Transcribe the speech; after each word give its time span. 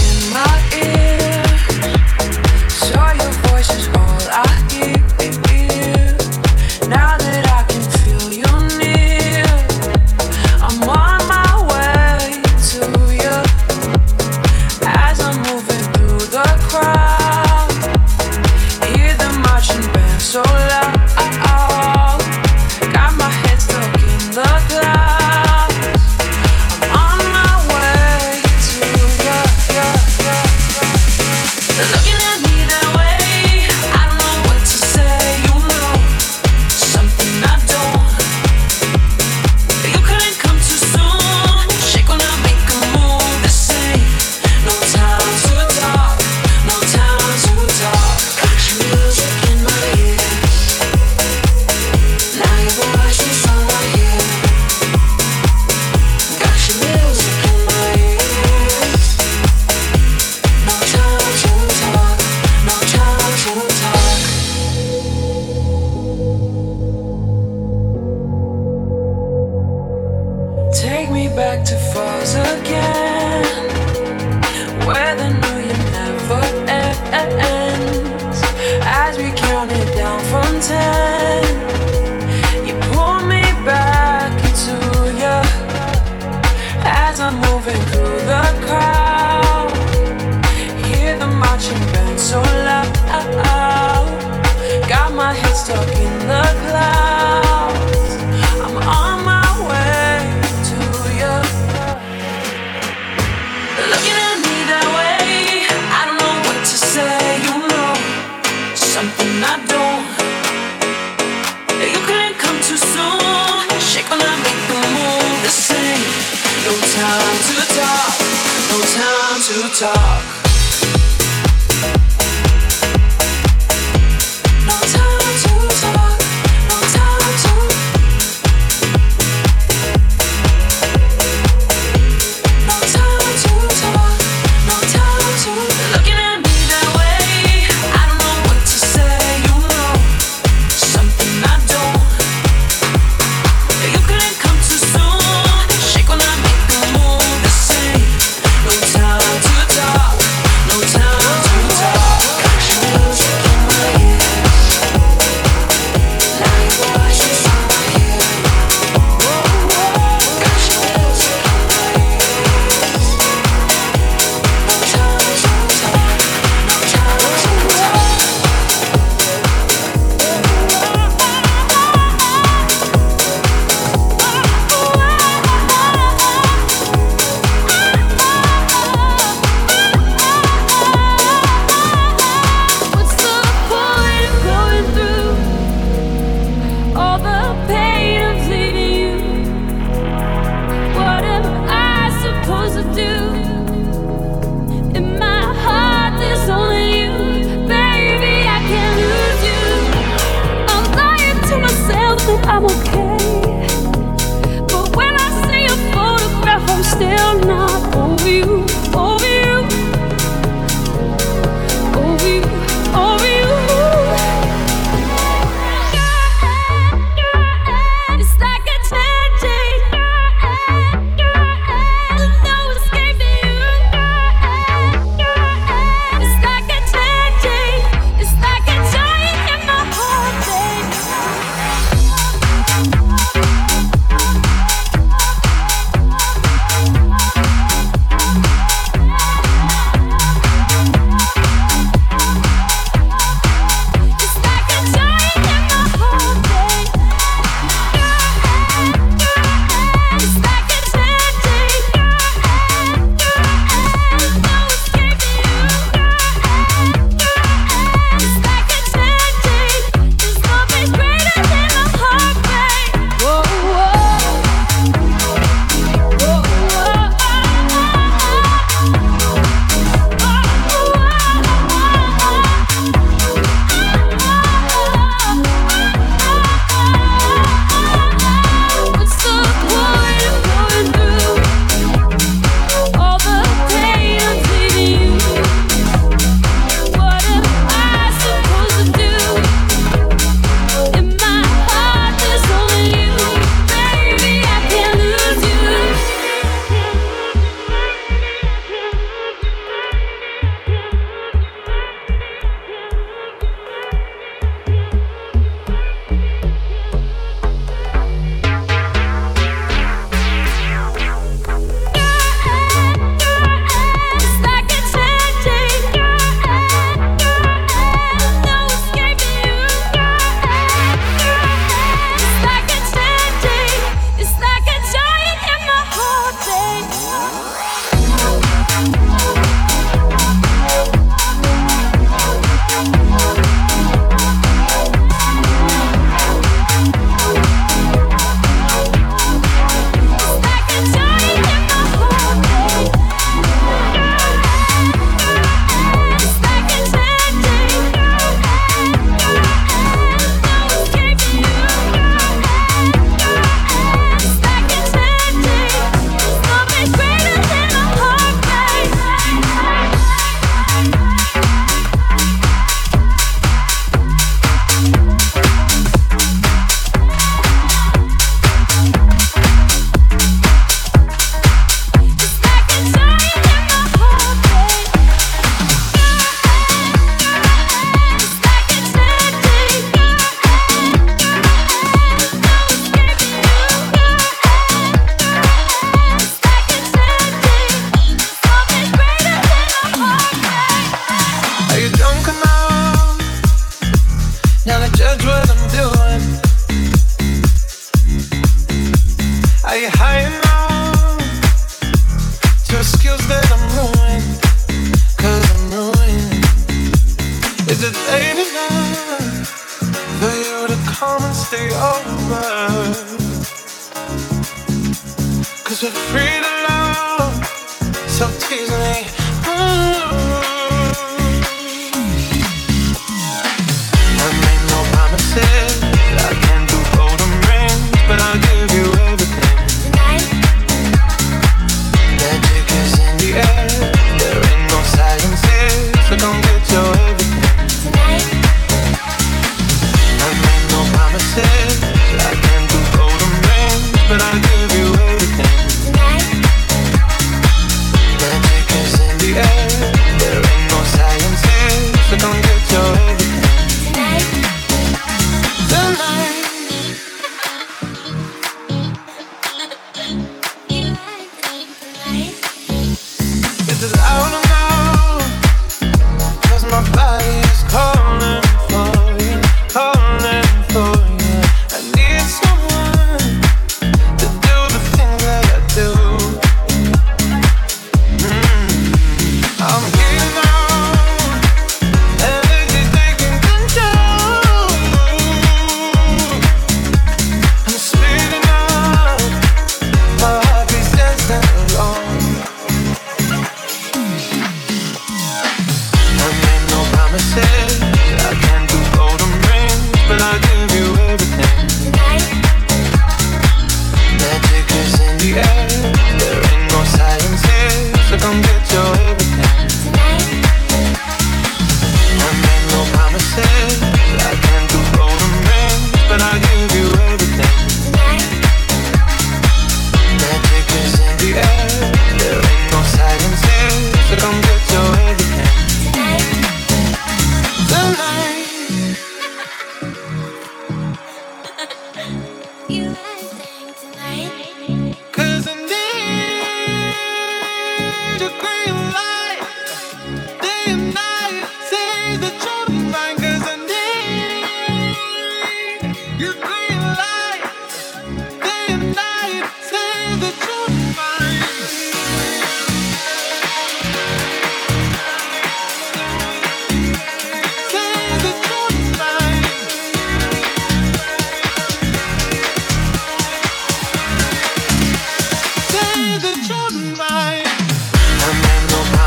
in 0.00 0.32
my 0.32 0.56
ear. 0.84 1.44
so 2.68 3.00
your 3.20 3.32
voice 3.48 3.70
is 3.78 3.88
all 3.88 4.20
I 4.30 4.46
hear. 4.70 4.99
Talk 95.52 95.89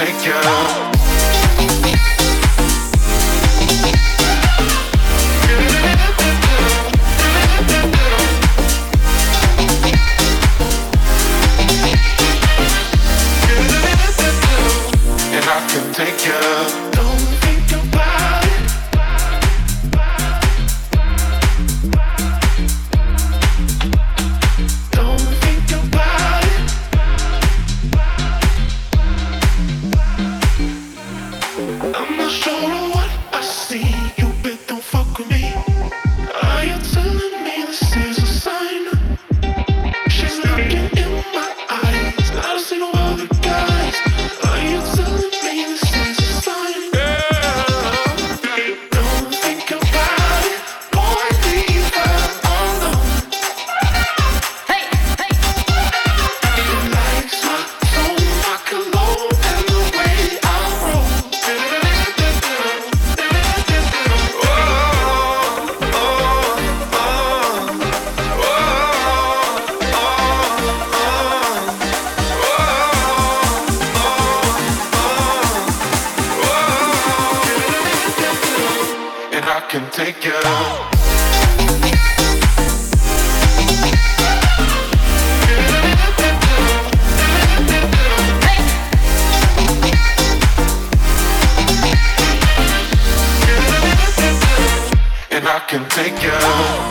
insecure. 0.00 0.89
take 96.02 96.22
you. 96.22 96.89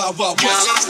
wow, 0.00 0.14
wow, 0.18 0.34
wow. 0.42 0.89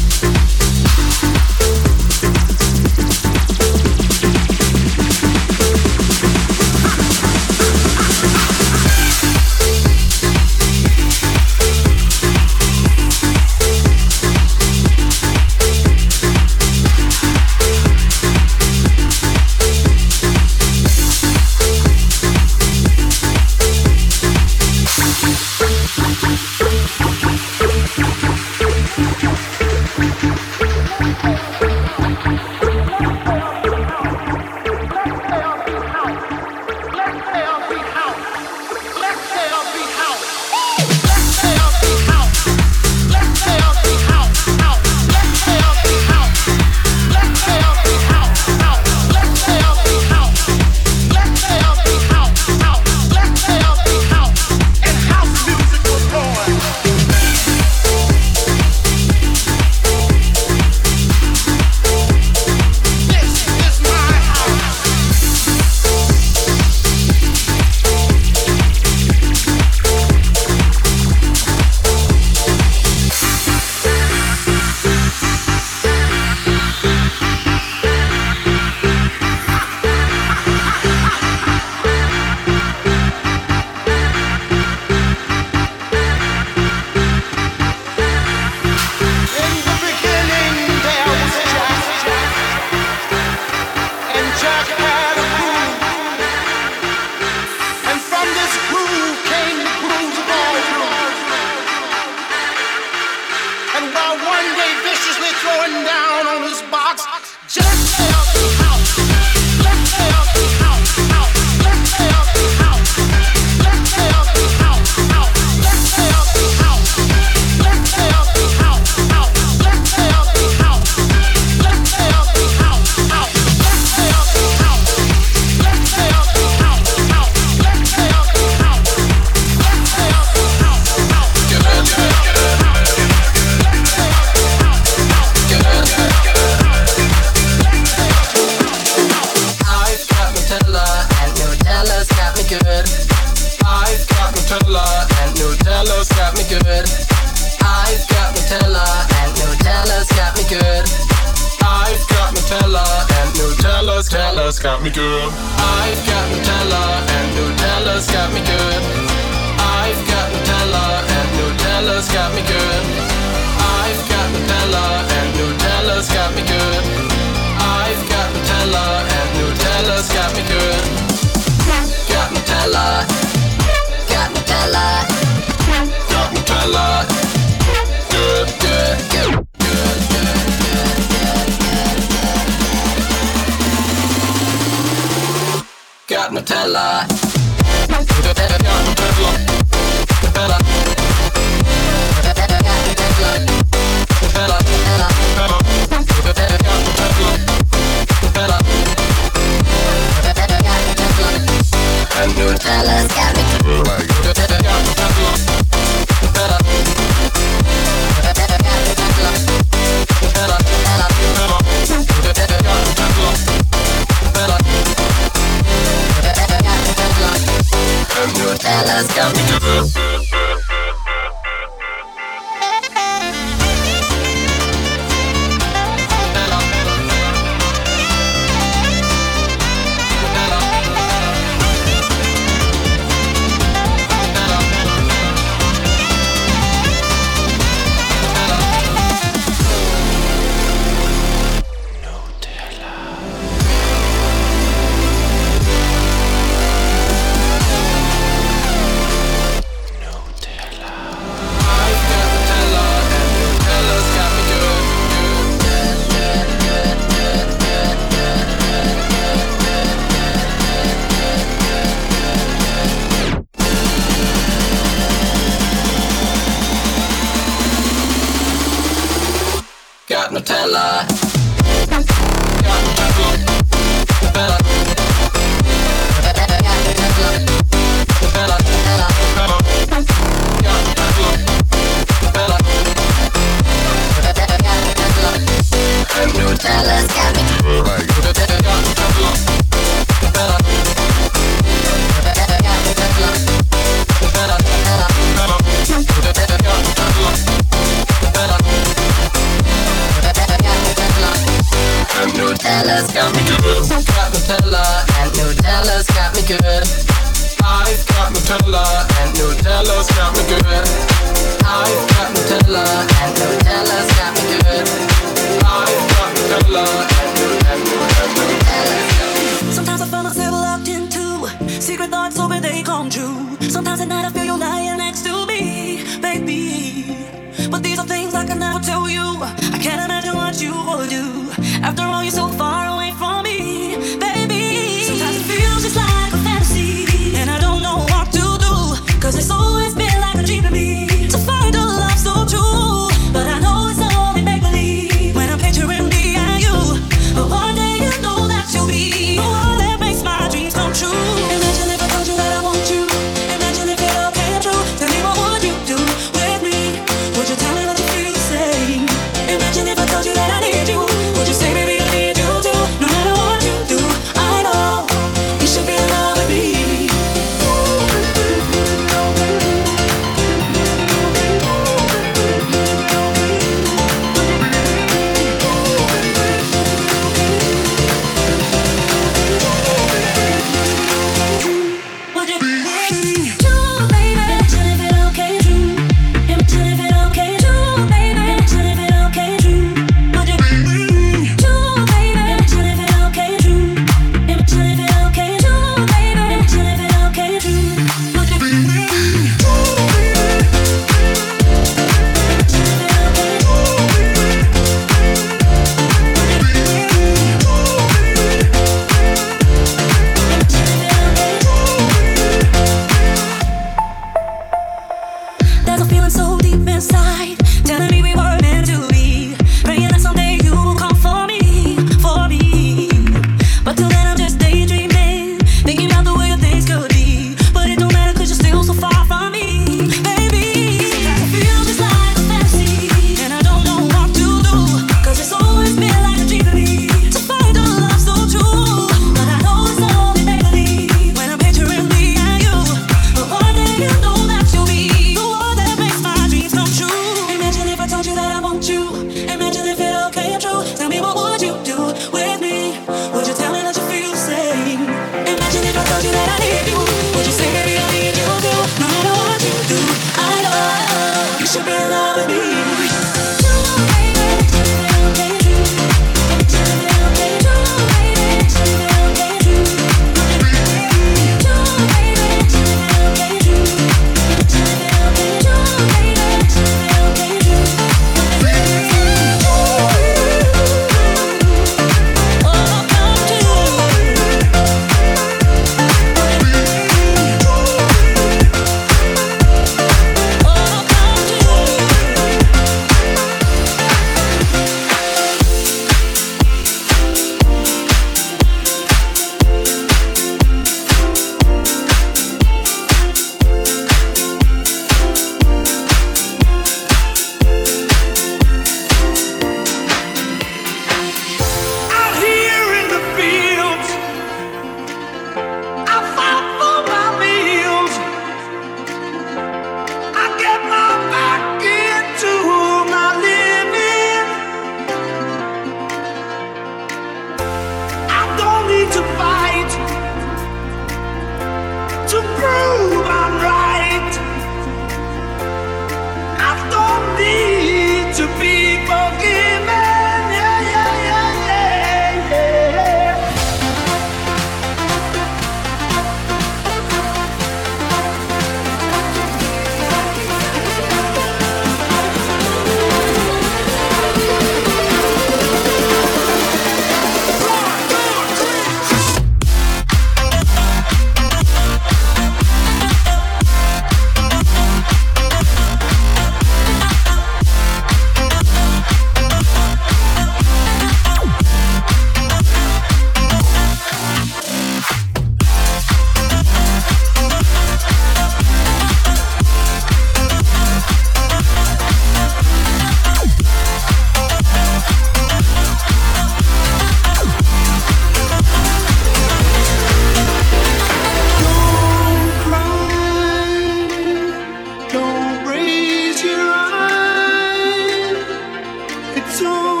soul. 599.61 600.00